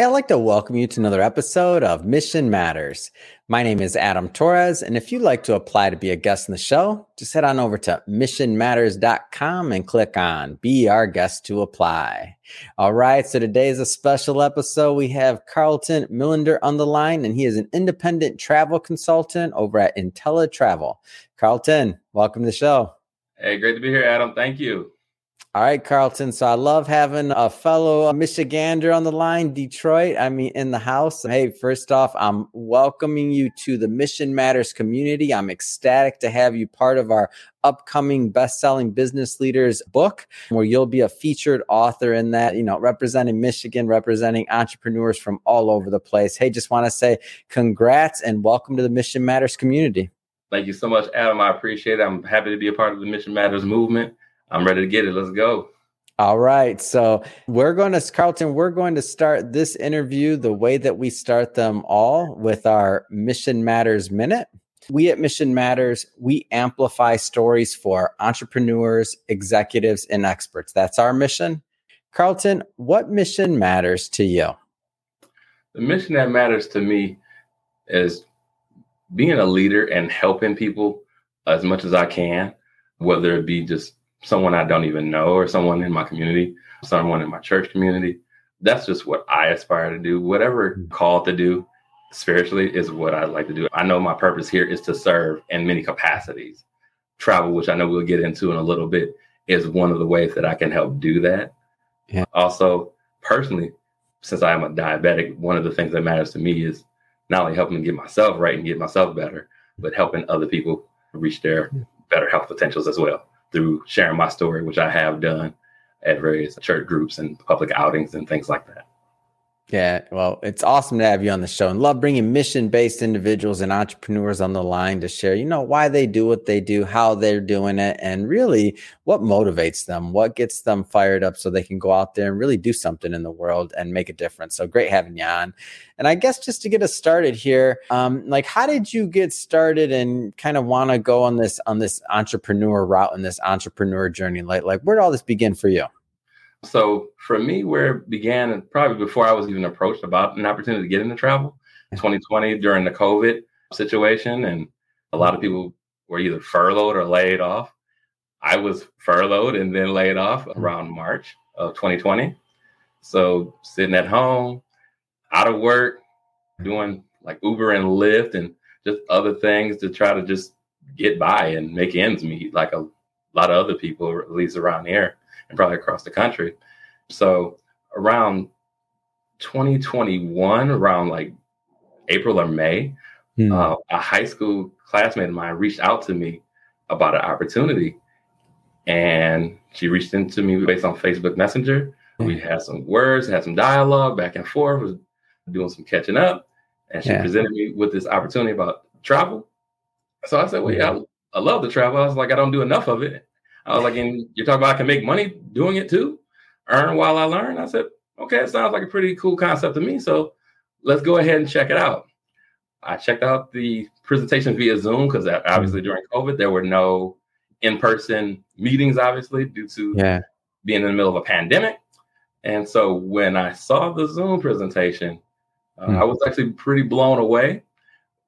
Hey, 0.00 0.06
I'd 0.06 0.12
like 0.12 0.28
to 0.28 0.38
welcome 0.38 0.76
you 0.76 0.86
to 0.86 1.00
another 1.00 1.20
episode 1.20 1.84
of 1.84 2.06
Mission 2.06 2.48
Matters. 2.48 3.10
My 3.48 3.62
name 3.62 3.82
is 3.82 3.96
Adam 3.96 4.30
Torres, 4.30 4.82
and 4.82 4.96
if 4.96 5.12
you'd 5.12 5.20
like 5.20 5.42
to 5.42 5.54
apply 5.54 5.90
to 5.90 5.96
be 5.96 6.08
a 6.08 6.16
guest 6.16 6.48
in 6.48 6.52
the 6.52 6.58
show, 6.58 7.06
just 7.18 7.34
head 7.34 7.44
on 7.44 7.60
over 7.60 7.76
to 7.76 8.02
missionmatters.com 8.08 9.72
and 9.72 9.86
click 9.86 10.16
on 10.16 10.54
Be 10.62 10.88
Our 10.88 11.06
Guest 11.06 11.44
to 11.44 11.60
apply. 11.60 12.34
All 12.78 12.94
right, 12.94 13.26
so 13.26 13.38
today's 13.38 13.78
a 13.78 13.84
special 13.84 14.40
episode. 14.40 14.94
We 14.94 15.08
have 15.08 15.44
Carlton 15.44 16.06
Millinder 16.06 16.58
on 16.62 16.78
the 16.78 16.86
line, 16.86 17.26
and 17.26 17.34
he 17.34 17.44
is 17.44 17.58
an 17.58 17.68
independent 17.74 18.40
travel 18.40 18.80
consultant 18.80 19.52
over 19.52 19.78
at 19.78 19.98
InteleTravel. 19.98 20.94
Carlton, 21.36 22.00
welcome 22.14 22.40
to 22.40 22.46
the 22.46 22.52
show. 22.52 22.94
Hey, 23.36 23.58
great 23.58 23.74
to 23.74 23.80
be 23.80 23.90
here, 23.90 24.04
Adam. 24.04 24.32
Thank 24.34 24.60
you. 24.60 24.92
All 25.52 25.62
right, 25.62 25.82
Carlton. 25.82 26.30
So 26.30 26.46
I 26.46 26.54
love 26.54 26.86
having 26.86 27.32
a 27.32 27.50
fellow 27.50 28.12
Michigander 28.12 28.94
on 28.94 29.02
the 29.02 29.10
line, 29.10 29.52
Detroit. 29.52 30.16
I 30.16 30.28
mean, 30.28 30.52
in 30.54 30.70
the 30.70 30.78
house. 30.78 31.24
Hey, 31.24 31.50
first 31.50 31.90
off, 31.90 32.12
I'm 32.14 32.46
welcoming 32.52 33.32
you 33.32 33.50
to 33.64 33.76
the 33.76 33.88
Mission 33.88 34.32
Matters 34.32 34.72
community. 34.72 35.34
I'm 35.34 35.50
ecstatic 35.50 36.20
to 36.20 36.30
have 36.30 36.54
you 36.54 36.68
part 36.68 36.98
of 36.98 37.10
our 37.10 37.30
upcoming 37.64 38.30
best-selling 38.30 38.92
business 38.92 39.40
leaders 39.40 39.82
book 39.90 40.28
where 40.50 40.64
you'll 40.64 40.86
be 40.86 41.00
a 41.00 41.08
featured 41.08 41.64
author 41.68 42.14
in 42.14 42.30
that 42.30 42.54
you 42.54 42.62
know 42.62 42.78
representing 42.78 43.38
michigan 43.38 43.86
representing 43.86 44.46
entrepreneurs 44.48 45.18
from 45.18 45.38
all 45.44 45.68
over 45.68 45.90
the 45.90 46.00
place 46.00 46.38
hey 46.38 46.48
just 46.48 46.70
want 46.70 46.86
to 46.86 46.90
say 46.90 47.18
congrats 47.50 48.22
and 48.22 48.42
welcome 48.42 48.78
to 48.78 48.82
the 48.82 48.88
mission 48.88 49.22
matters 49.22 49.58
community 49.58 50.08
thank 50.50 50.66
you 50.66 50.72
so 50.72 50.88
much 50.88 51.06
adam 51.14 51.38
i 51.38 51.50
appreciate 51.50 52.00
it 52.00 52.02
i'm 52.02 52.22
happy 52.22 52.48
to 52.48 52.56
be 52.56 52.68
a 52.68 52.72
part 52.72 52.94
of 52.94 53.00
the 53.00 53.04
mission 53.04 53.34
matters 53.34 53.62
movement 53.62 54.14
I'm 54.50 54.66
ready 54.66 54.80
to 54.80 54.86
get 54.86 55.04
it. 55.04 55.12
Let's 55.12 55.30
go. 55.30 55.68
All 56.18 56.38
right. 56.38 56.80
So 56.80 57.24
we're 57.46 57.72
going 57.72 57.92
to, 57.92 58.12
Carlton, 58.12 58.52
we're 58.52 58.70
going 58.70 58.94
to 58.94 59.02
start 59.02 59.52
this 59.52 59.74
interview 59.76 60.36
the 60.36 60.52
way 60.52 60.76
that 60.76 60.98
we 60.98 61.08
start 61.08 61.54
them 61.54 61.82
all 61.86 62.34
with 62.34 62.66
our 62.66 63.06
Mission 63.10 63.64
Matters 63.64 64.10
Minute. 64.10 64.48
We 64.90 65.10
at 65.10 65.18
Mission 65.18 65.54
Matters, 65.54 66.04
we 66.18 66.46
amplify 66.50 67.16
stories 67.16 67.74
for 67.74 68.14
entrepreneurs, 68.20 69.16
executives, 69.28 70.04
and 70.10 70.26
experts. 70.26 70.72
That's 70.72 70.98
our 70.98 71.12
mission. 71.12 71.62
Carlton, 72.12 72.64
what 72.76 73.08
mission 73.08 73.58
matters 73.58 74.08
to 74.10 74.24
you? 74.24 74.50
The 75.74 75.80
mission 75.80 76.14
that 76.14 76.30
matters 76.30 76.66
to 76.68 76.80
me 76.80 77.18
is 77.86 78.24
being 79.14 79.38
a 79.38 79.44
leader 79.44 79.86
and 79.86 80.10
helping 80.10 80.56
people 80.56 81.02
as 81.46 81.62
much 81.62 81.84
as 81.84 81.94
I 81.94 82.06
can, 82.06 82.52
whether 82.98 83.36
it 83.36 83.46
be 83.46 83.64
just 83.64 83.94
someone 84.22 84.54
I 84.54 84.64
don't 84.64 84.84
even 84.84 85.10
know 85.10 85.32
or 85.32 85.48
someone 85.48 85.82
in 85.82 85.92
my 85.92 86.04
community, 86.04 86.54
someone 86.84 87.22
in 87.22 87.30
my 87.30 87.38
church 87.38 87.70
community. 87.70 88.20
That's 88.60 88.86
just 88.86 89.06
what 89.06 89.24
I 89.28 89.48
aspire 89.48 89.90
to 89.90 89.98
do. 89.98 90.20
Whatever 90.20 90.74
hmm. 90.74 90.88
called 90.88 91.24
to 91.26 91.32
do 91.32 91.66
spiritually 92.12 92.74
is 92.74 92.90
what 92.90 93.14
I'd 93.14 93.30
like 93.30 93.46
to 93.48 93.54
do. 93.54 93.68
I 93.72 93.84
know 93.84 94.00
my 94.00 94.14
purpose 94.14 94.48
here 94.48 94.64
is 94.64 94.80
to 94.82 94.94
serve 94.94 95.42
in 95.48 95.66
many 95.66 95.82
capacities. 95.82 96.64
Travel, 97.18 97.52
which 97.52 97.68
I 97.68 97.74
know 97.74 97.88
we'll 97.88 98.06
get 98.06 98.20
into 98.20 98.50
in 98.50 98.56
a 98.56 98.62
little 98.62 98.86
bit, 98.86 99.14
is 99.46 99.68
one 99.68 99.90
of 99.90 99.98
the 99.98 100.06
ways 100.06 100.34
that 100.34 100.44
I 100.44 100.54
can 100.54 100.70
help 100.70 101.00
do 101.00 101.20
that. 101.20 101.52
Yeah. 102.08 102.24
Also, 102.32 102.92
personally, 103.20 103.72
since 104.22 104.42
I 104.42 104.52
am 104.52 104.64
a 104.64 104.70
diabetic, 104.70 105.36
one 105.38 105.56
of 105.56 105.64
the 105.64 105.70
things 105.70 105.92
that 105.92 106.02
matters 106.02 106.30
to 106.32 106.38
me 106.38 106.64
is 106.64 106.84
not 107.28 107.42
only 107.42 107.54
helping 107.54 107.82
get 107.82 107.94
myself 107.94 108.40
right 108.40 108.54
and 108.54 108.64
get 108.64 108.78
myself 108.78 109.14
better, 109.14 109.48
but 109.78 109.94
helping 109.94 110.24
other 110.28 110.46
people 110.46 110.84
reach 111.12 111.42
their 111.42 111.70
better 112.10 112.28
health 112.28 112.48
potentials 112.48 112.88
as 112.88 112.98
well 112.98 113.24
through 113.52 113.82
sharing 113.86 114.16
my 114.16 114.28
story, 114.28 114.62
which 114.62 114.78
I 114.78 114.90
have 114.90 115.20
done 115.20 115.54
at 116.02 116.20
various 116.20 116.56
church 116.56 116.86
groups 116.86 117.18
and 117.18 117.38
public 117.38 117.70
outings 117.72 118.14
and 118.14 118.28
things 118.28 118.48
like 118.48 118.66
that. 118.66 118.86
Yeah, 119.72 120.02
well, 120.10 120.40
it's 120.42 120.64
awesome 120.64 120.98
to 120.98 121.04
have 121.04 121.22
you 121.22 121.30
on 121.30 121.42
the 121.42 121.46
show 121.46 121.68
and 121.68 121.80
love 121.80 122.00
bringing 122.00 122.32
mission 122.32 122.70
based 122.70 123.02
individuals 123.02 123.60
and 123.60 123.70
entrepreneurs 123.70 124.40
on 124.40 124.52
the 124.52 124.64
line 124.64 125.00
to 125.00 125.06
share, 125.06 125.36
you 125.36 125.44
know, 125.44 125.60
why 125.60 125.88
they 125.88 126.08
do 126.08 126.26
what 126.26 126.46
they 126.46 126.60
do, 126.60 126.84
how 126.84 127.14
they're 127.14 127.40
doing 127.40 127.78
it, 127.78 127.96
and 128.02 128.28
really 128.28 128.76
what 129.04 129.20
motivates 129.20 129.86
them, 129.86 130.12
what 130.12 130.34
gets 130.34 130.62
them 130.62 130.82
fired 130.82 131.22
up 131.22 131.36
so 131.36 131.50
they 131.50 131.62
can 131.62 131.78
go 131.78 131.92
out 131.92 132.16
there 132.16 132.30
and 132.30 132.38
really 132.38 132.56
do 132.56 132.72
something 132.72 133.14
in 133.14 133.22
the 133.22 133.30
world 133.30 133.72
and 133.78 133.92
make 133.92 134.08
a 134.08 134.12
difference. 134.12 134.56
So 134.56 134.66
great 134.66 134.90
having 134.90 135.16
you 135.16 135.24
on. 135.24 135.54
And 135.98 136.08
I 136.08 136.16
guess 136.16 136.40
just 136.40 136.62
to 136.62 136.68
get 136.68 136.82
us 136.82 136.92
started 136.92 137.36
here, 137.36 137.78
um, 137.90 138.28
like 138.28 138.46
how 138.46 138.66
did 138.66 138.92
you 138.92 139.06
get 139.06 139.32
started 139.32 139.92
and 139.92 140.36
kind 140.36 140.56
of 140.56 140.64
want 140.64 140.90
to 140.90 140.98
go 140.98 141.22
on 141.22 141.36
this 141.36 141.60
on 141.66 141.78
this 141.78 142.02
entrepreneur 142.10 142.84
route 142.84 143.14
and 143.14 143.24
this 143.24 143.38
entrepreneur 143.44 144.08
journey? 144.08 144.42
Like, 144.42 144.64
like 144.64 144.80
where 144.80 144.96
did 144.96 145.02
all 145.02 145.12
this 145.12 145.22
begin 145.22 145.54
for 145.54 145.68
you? 145.68 145.84
So 146.64 147.08
for 147.16 147.38
me, 147.38 147.64
where 147.64 147.96
it 147.96 148.10
began, 148.10 148.50
and 148.50 148.70
probably 148.70 148.98
before 148.98 149.26
I 149.26 149.32
was 149.32 149.48
even 149.48 149.64
approached 149.64 150.04
about 150.04 150.36
an 150.36 150.46
opportunity 150.46 150.82
to 150.82 150.88
get 150.88 151.00
into 151.00 151.14
travel, 151.14 151.56
2020 151.92 152.58
during 152.58 152.84
the 152.84 152.90
COVID 152.90 153.42
situation, 153.72 154.44
and 154.44 154.68
a 155.12 155.16
lot 155.16 155.34
of 155.34 155.40
people 155.40 155.74
were 156.08 156.18
either 156.18 156.40
furloughed 156.40 156.96
or 156.96 157.04
laid 157.04 157.40
off. 157.40 157.72
I 158.42 158.56
was 158.56 158.86
furloughed 158.98 159.56
and 159.56 159.74
then 159.74 159.92
laid 159.92 160.16
off 160.16 160.44
mm. 160.44 160.56
around 160.56 160.90
March 160.90 161.34
of 161.56 161.74
2020. 161.74 162.36
So 163.00 163.54
sitting 163.62 163.94
at 163.94 164.06
home, 164.06 164.62
out 165.32 165.48
of 165.48 165.60
work, 165.60 166.00
doing 166.62 167.02
like 167.22 167.38
Uber 167.42 167.72
and 167.72 167.86
Lyft 167.86 168.34
and 168.34 168.54
just 168.86 169.00
other 169.08 169.34
things 169.34 169.78
to 169.78 169.88
try 169.88 170.12
to 170.12 170.22
just 170.22 170.52
get 170.96 171.18
by 171.18 171.48
and 171.48 171.72
make 171.72 171.96
ends 171.96 172.22
meet, 172.22 172.52
like 172.52 172.72
a 172.72 172.86
lot 173.34 173.50
of 173.50 173.64
other 173.64 173.74
people, 173.74 174.18
at 174.18 174.30
least 174.30 174.56
around 174.56 174.86
here 174.86 175.16
and 175.50 175.56
probably 175.56 175.76
across 175.76 176.02
the 176.02 176.10
country. 176.10 176.54
So 177.10 177.58
around 177.94 178.48
2021, 179.40 180.70
around 180.70 181.08
like 181.08 181.34
April 182.08 182.40
or 182.40 182.46
May, 182.46 182.94
hmm. 183.36 183.52
uh, 183.52 183.74
a 183.90 183.98
high 183.98 184.24
school 184.24 184.72
classmate 184.86 185.28
of 185.28 185.34
mine 185.34 185.54
reached 185.54 185.80
out 185.80 186.02
to 186.02 186.14
me 186.14 186.40
about 186.88 187.14
an 187.14 187.20
opportunity. 187.20 187.96
And 188.86 189.58
she 189.72 189.88
reached 189.88 190.14
into 190.14 190.42
me 190.42 190.64
based 190.64 190.84
on 190.84 190.96
Facebook 190.96 191.36
Messenger. 191.36 191.94
Hmm. 192.18 192.24
We 192.24 192.38
had 192.38 192.62
some 192.62 192.86
words, 192.86 193.28
had 193.28 193.44
some 193.44 193.54
dialogue 193.54 194.16
back 194.16 194.36
and 194.36 194.46
forth, 194.46 194.82
was 194.82 194.94
doing 195.50 195.68
some 195.68 195.84
catching 195.84 196.16
up. 196.16 196.46
And 196.92 197.02
she 197.02 197.10
yeah. 197.10 197.20
presented 197.20 197.50
me 197.52 197.72
with 197.76 197.92
this 197.92 198.06
opportunity 198.06 198.52
about 198.52 198.82
travel. 199.02 199.48
So 200.26 200.40
I 200.40 200.46
said, 200.46 200.62
Well, 200.62 200.74
yeah, 200.74 200.90
I, 200.90 201.38
I 201.38 201.40
love 201.40 201.62
to 201.62 201.68
travel. 201.68 202.02
I 202.02 202.06
was 202.06 202.16
like, 202.16 202.32
I 202.32 202.36
don't 202.36 202.50
do 202.50 202.62
enough 202.62 202.88
of 202.88 203.02
it. 203.02 203.26
I 203.66 203.74
was 203.74 203.84
like, 203.84 203.96
and 203.96 204.28
you're 204.34 204.46
talking 204.46 204.60
about 204.60 204.74
I 204.74 204.78
can 204.78 204.86
make 204.86 205.04
money 205.04 205.34
doing 205.52 205.76
it 205.76 205.88
too, 205.88 206.18
earn 206.68 206.96
while 206.96 207.18
I 207.18 207.24
learn. 207.24 207.58
I 207.58 207.66
said, 207.66 207.86
okay, 208.18 208.38
it 208.38 208.50
sounds 208.50 208.72
like 208.72 208.82
a 208.82 208.86
pretty 208.88 209.14
cool 209.16 209.36
concept 209.36 209.74
to 209.74 209.80
me. 209.80 209.98
So 209.98 210.34
let's 210.82 211.02
go 211.02 211.18
ahead 211.18 211.40
and 211.40 211.48
check 211.48 211.70
it 211.70 211.76
out. 211.76 212.06
I 212.82 212.96
checked 212.96 213.22
out 213.22 213.52
the 213.52 213.88
presentation 214.02 214.56
via 214.56 214.78
Zoom 214.78 215.06
because 215.06 215.26
obviously 215.26 215.82
during 215.82 216.02
COVID 216.12 216.38
there 216.38 216.50
were 216.50 216.62
no 216.62 217.16
in-person 217.62 218.42
meetings, 218.56 218.96
obviously 218.96 219.44
due 219.44 219.68
to 219.68 219.94
yeah. 219.96 220.20
being 220.64 220.80
in 220.80 220.86
the 220.86 220.92
middle 220.92 221.14
of 221.14 221.16
a 221.16 221.26
pandemic. 221.26 221.76
And 222.42 222.66
so 222.66 222.94
when 222.94 223.36
I 223.36 223.52
saw 223.52 223.92
the 223.92 224.06
Zoom 224.06 224.40
presentation, 224.40 225.20
uh, 225.76 225.88
mm. 225.88 225.98
I 225.98 226.04
was 226.04 226.18
actually 226.26 226.50
pretty 226.52 226.82
blown 226.82 227.18
away. 227.18 227.64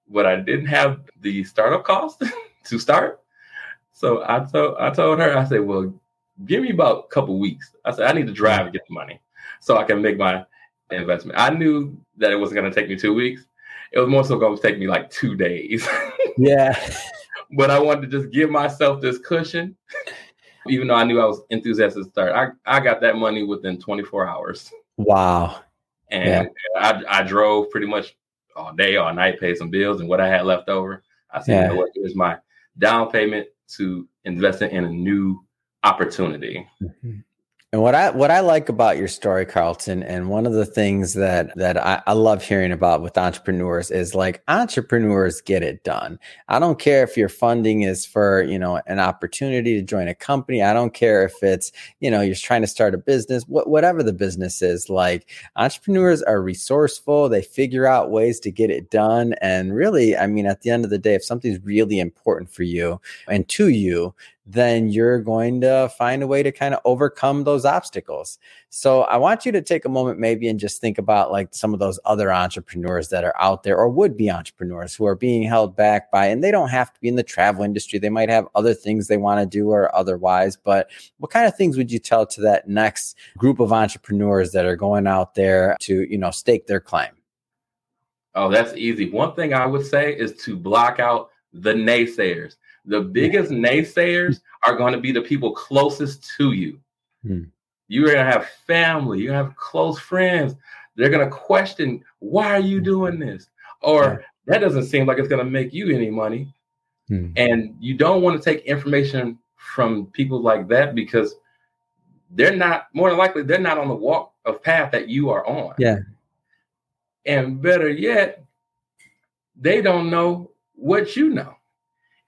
But 0.09 0.27
I 0.27 0.37
didn't 0.37 0.67
have 0.67 1.01
the 1.21 1.43
startup 1.45 1.85
cost 1.85 2.23
to 2.65 2.79
start. 2.79 3.22
So 4.03 4.25
I 4.27 4.41
told 4.41 4.79
I 4.81 4.91
told 4.91 5.21
her, 5.21 5.39
I 5.39 5.45
said, 5.45 5.61
well, 5.61 5.95
give 6.45 6.61
me 6.61 6.73
about 6.73 7.05
a 7.05 7.15
couple 7.15 7.39
weeks. 7.39 7.71
I 7.85 7.93
said, 7.93 8.11
I 8.11 8.13
need 8.13 8.27
to 8.27 8.33
drive 8.33 8.63
and 8.63 8.73
get 8.73 8.83
the 8.89 8.95
money 8.95 9.21
so 9.61 9.79
I 9.79 9.85
can 9.85 10.03
make 10.03 10.19
my 10.19 10.45
investment. 10.91 11.39
I 11.39 11.51
knew 11.51 11.97
that 12.17 12.33
it 12.33 12.37
wasn't 12.37 12.57
going 12.57 12.69
to 12.69 12.75
take 12.75 12.89
me 12.89 12.97
two 12.97 13.15
weeks. 13.15 13.45
It 13.93 14.01
was 14.01 14.09
more 14.09 14.25
so 14.25 14.41
going 14.41 14.57
to 14.57 14.61
take 14.61 14.77
me 14.77 14.89
like 14.89 15.09
two 15.09 15.37
days. 15.37 15.87
yeah. 16.37 16.77
but 17.53 17.71
I 17.71 17.79
wanted 17.79 18.11
to 18.11 18.19
just 18.19 18.33
give 18.33 18.51
myself 18.51 19.01
this 19.01 19.19
cushion, 19.19 19.77
even 20.67 20.89
though 20.89 20.97
I 20.97 21.05
knew 21.05 21.21
I 21.21 21.27
was 21.27 21.43
enthusiastic 21.51 22.03
to 22.03 22.11
start. 22.11 22.57
I, 22.67 22.79
I 22.79 22.81
got 22.81 23.01
that 23.03 23.15
money 23.15 23.45
within 23.45 23.79
24 23.79 24.27
hours. 24.27 24.73
Wow. 24.97 25.61
And 26.11 26.51
yeah. 26.75 27.03
I, 27.09 27.21
I 27.21 27.23
drove 27.23 27.71
pretty 27.71 27.87
much 27.87 28.17
all 28.57 28.75
day, 28.75 28.97
all 28.97 29.15
night, 29.15 29.39
paid 29.39 29.59
some 29.59 29.71
bills, 29.71 30.01
and 30.01 30.09
what 30.09 30.21
I 30.21 30.27
had 30.27 30.45
left 30.45 30.69
over, 30.69 31.05
I 31.31 31.41
said, 31.41 31.53
yeah. 31.53 31.63
you 31.63 31.69
know 31.69 31.77
what, 31.77 31.91
here's 31.95 32.17
my 32.17 32.39
down 32.79 33.09
payment 33.09 33.47
to 33.77 34.09
investing 34.25 34.71
in 34.71 34.85
a 34.85 34.91
new 34.91 35.45
opportunity. 35.85 36.67
Mm-hmm. 36.83 37.19
And 37.75 37.81
what 37.81 37.95
I 37.95 38.11
what 38.11 38.31
I 38.31 38.41
like 38.41 38.69
about 38.69 38.99
your 38.99 39.09
story, 39.09 39.47
Carlton, 39.47 40.03
and 40.03 40.29
one 40.29 40.45
of 40.45 40.53
the 40.53 40.67
things 40.67 41.15
that 41.15 41.57
that 41.57 41.79
I, 41.79 42.03
I, 42.07 42.13
love 42.13 42.45
hearing 42.45 42.71
about 42.71 43.01
with 43.01 43.17
entrepreneurs 43.17 43.91
is 43.91 44.15
like 44.15 44.43
entrepreneurs 44.47 45.41
get 45.41 45.63
it 45.63 45.83
done. 45.83 46.19
I 46.49 46.59
don't 46.59 46.79
care 46.79 47.03
if 47.03 47.17
your 47.17 47.31
funding 47.31 47.81
is 47.81 48.05
for 48.05 48.43
you 48.43 48.59
know 48.59 48.83
an 48.87 48.99
opportunity 48.99 49.75
to 49.75 49.83
join 49.83 50.07
a 50.07 50.15
company. 50.15 50.63
I 50.63 50.75
don't 50.75 50.93
care 50.93 51.25
if 51.25 51.43
it's 51.43 51.73
you 52.01 52.11
know 52.11 52.21
you're 52.21 52.35
trying 52.35 52.61
to 52.61 52.67
start 52.67 52.93
a 52.93 52.99
business. 52.99 53.45
Wh- 53.45 53.67
whatever 53.67 54.03
the 54.03 54.13
business 54.13 54.61
is, 54.61 54.91
like 54.91 55.31
entrepreneurs 55.57 56.23
are 56.23 56.43
resourceful. 56.43 57.31
They 57.31 57.41
figure 57.41 57.87
out 57.87 58.11
ways 58.11 58.39
to 58.41 58.51
get 58.51 58.69
it 58.69 58.91
done. 58.91 59.35
And 59.41 59.75
really, 59.75 60.15
I 60.15 60.27
mean, 60.27 60.45
at 60.45 60.61
the 60.61 60.69
end 60.69 60.85
of 60.85 60.91
the 60.91 60.99
day, 60.99 61.15
if 61.15 61.25
something's 61.25 61.65
really 61.65 62.01
important 62.01 62.51
for 62.51 62.65
you 62.65 63.01
and 63.29 63.49
to 63.49 63.69
you, 63.69 64.15
then 64.45 64.89
you're 64.89 65.21
going 65.21 65.61
to 65.61 65.89
find 65.97 66.23
a 66.23 66.27
way 66.27 66.43
to 66.43 66.51
kind 66.51 66.75
of 66.75 66.81
overcome 66.85 67.45
those 67.45 67.65
obstacles. 67.65 68.39
So 68.71 69.03
I 69.03 69.17
want 69.17 69.47
you 69.47 69.53
to 69.53 69.63
take 69.63 69.85
a 69.85 69.89
moment 69.89 70.19
maybe 70.19 70.49
and 70.49 70.59
just 70.59 70.81
think 70.81 70.99
about 70.99 71.31
like 71.31 71.55
some 71.55 71.73
of 71.73 71.79
those 71.79 72.01
other 72.05 72.33
entrepreneurs 72.33 73.09
that 73.11 73.23
are 73.23 73.41
out 73.41 73.63
there 73.63 73.77
or 73.77 73.89
would 73.89 74.17
be 74.17 74.31
entrepreneurs 74.31 74.95
who 74.95 75.07
are 75.07 75.15
being 75.15 75.45
held 75.45 75.77
back 75.77 76.11
by, 76.11 76.27
and 76.27 76.43
they 76.43 76.51
don't 76.51 76.71
have 76.71 76.93
to 76.93 77.01
be 77.01 77.09
in 77.09 77.17
the 77.17 77.23
travel 77.23 77.63
industry. 77.63 77.99
They 77.99 78.11
might 78.11 78.31
have 78.31 78.49
other 78.55 78.75
things 78.75 79.07
they 79.07 79.17
want 79.17 79.41
to 79.41 79.47
do 79.47 79.71
or 79.71 79.95
otherwise, 79.95 80.57
but 80.57 80.91
what 81.19 81.31
kind 81.31 81.47
of 81.47 81.57
things 81.57 81.77
would 81.77 81.93
you 81.93 82.01
tell 82.01 82.27
to 82.27 82.41
that 82.41 82.69
next 82.69 83.17
group 83.39 83.61
of 83.61 83.73
entrepreneurs 83.73 84.53
that 84.53 84.67
are 84.67 84.77
going 84.77 85.07
out 85.07 85.35
there 85.35 85.77
to, 85.83 86.03
you 86.11 86.19
know, 86.19 86.33
stake 86.33 86.67
their 86.67 86.81
claim? 86.81 87.11
Oh, 88.35 88.51
that's 88.51 88.75
easy. 88.75 89.11
One 89.11 89.35
thing 89.35 89.55
I 89.55 89.67
would 89.67 89.87
say 89.87 90.13
is 90.13 90.35
to 90.45 90.57
block 90.57 90.99
out 90.99 91.31
the 91.53 91.75
naysayers. 91.75 92.57
The 92.85 93.01
biggest 93.01 93.51
naysayers 93.51 94.41
are 94.65 94.77
going 94.77 94.93
to 94.93 95.01
be 95.01 95.13
the 95.13 95.23
people 95.23 95.53
closest 95.53 96.31
to 96.37 96.53
you. 96.53 96.81
Hmm. 97.27 97.45
You're 97.89 98.07
going 98.07 98.25
to 98.25 98.33
have 98.33 98.49
family, 98.67 99.21
you 99.21 99.31
have 99.33 99.55
close 99.57 99.99
friends. 99.99 100.55
They're 100.97 101.11
going 101.11 101.25
to 101.25 101.35
question, 101.35 102.05
why 102.19 102.49
are 102.49 102.61
you 102.61 102.79
hmm. 102.79 102.85
doing 102.85 103.19
this? 103.19 103.49
Or 103.81 104.25
that 104.47 104.59
doesn't 104.59 104.85
seem 104.85 105.07
like 105.07 105.19
it's 105.19 105.29
going 105.29 105.45
to 105.45 105.51
make 105.51 105.73
you 105.73 105.95
any 105.95 106.11
money. 106.11 106.53
Hmm. 107.09 107.33
And 107.37 107.77
you 107.81 107.95
don't 107.95 108.23
want 108.23 108.41
to 108.41 108.45
take 108.45 108.65
information 108.65 109.39
from 109.57 110.07
people 110.07 110.41
like 110.41 110.69
that 110.69 110.95
because 110.95 111.37
they're 112.33 112.57
not 112.57 112.89
more 112.95 113.11
than 113.11 113.19
likely 113.19 113.43
they're 113.43 113.59
not 113.61 113.79
on 113.79 113.89
the 113.89 113.95
walk 113.95 114.33
of 114.45 114.63
path 114.63 114.91
that 114.93 115.09
you 115.09 115.31
are 115.31 115.47
on. 115.47 115.75
Yeah. 115.79 115.99
And 117.27 117.63
better 117.63 117.89
yet, 117.89 118.45
they 119.57 119.81
don't 119.81 120.11
know 120.11 120.51
what 120.75 121.15
you 121.15 121.29
know. 121.31 121.55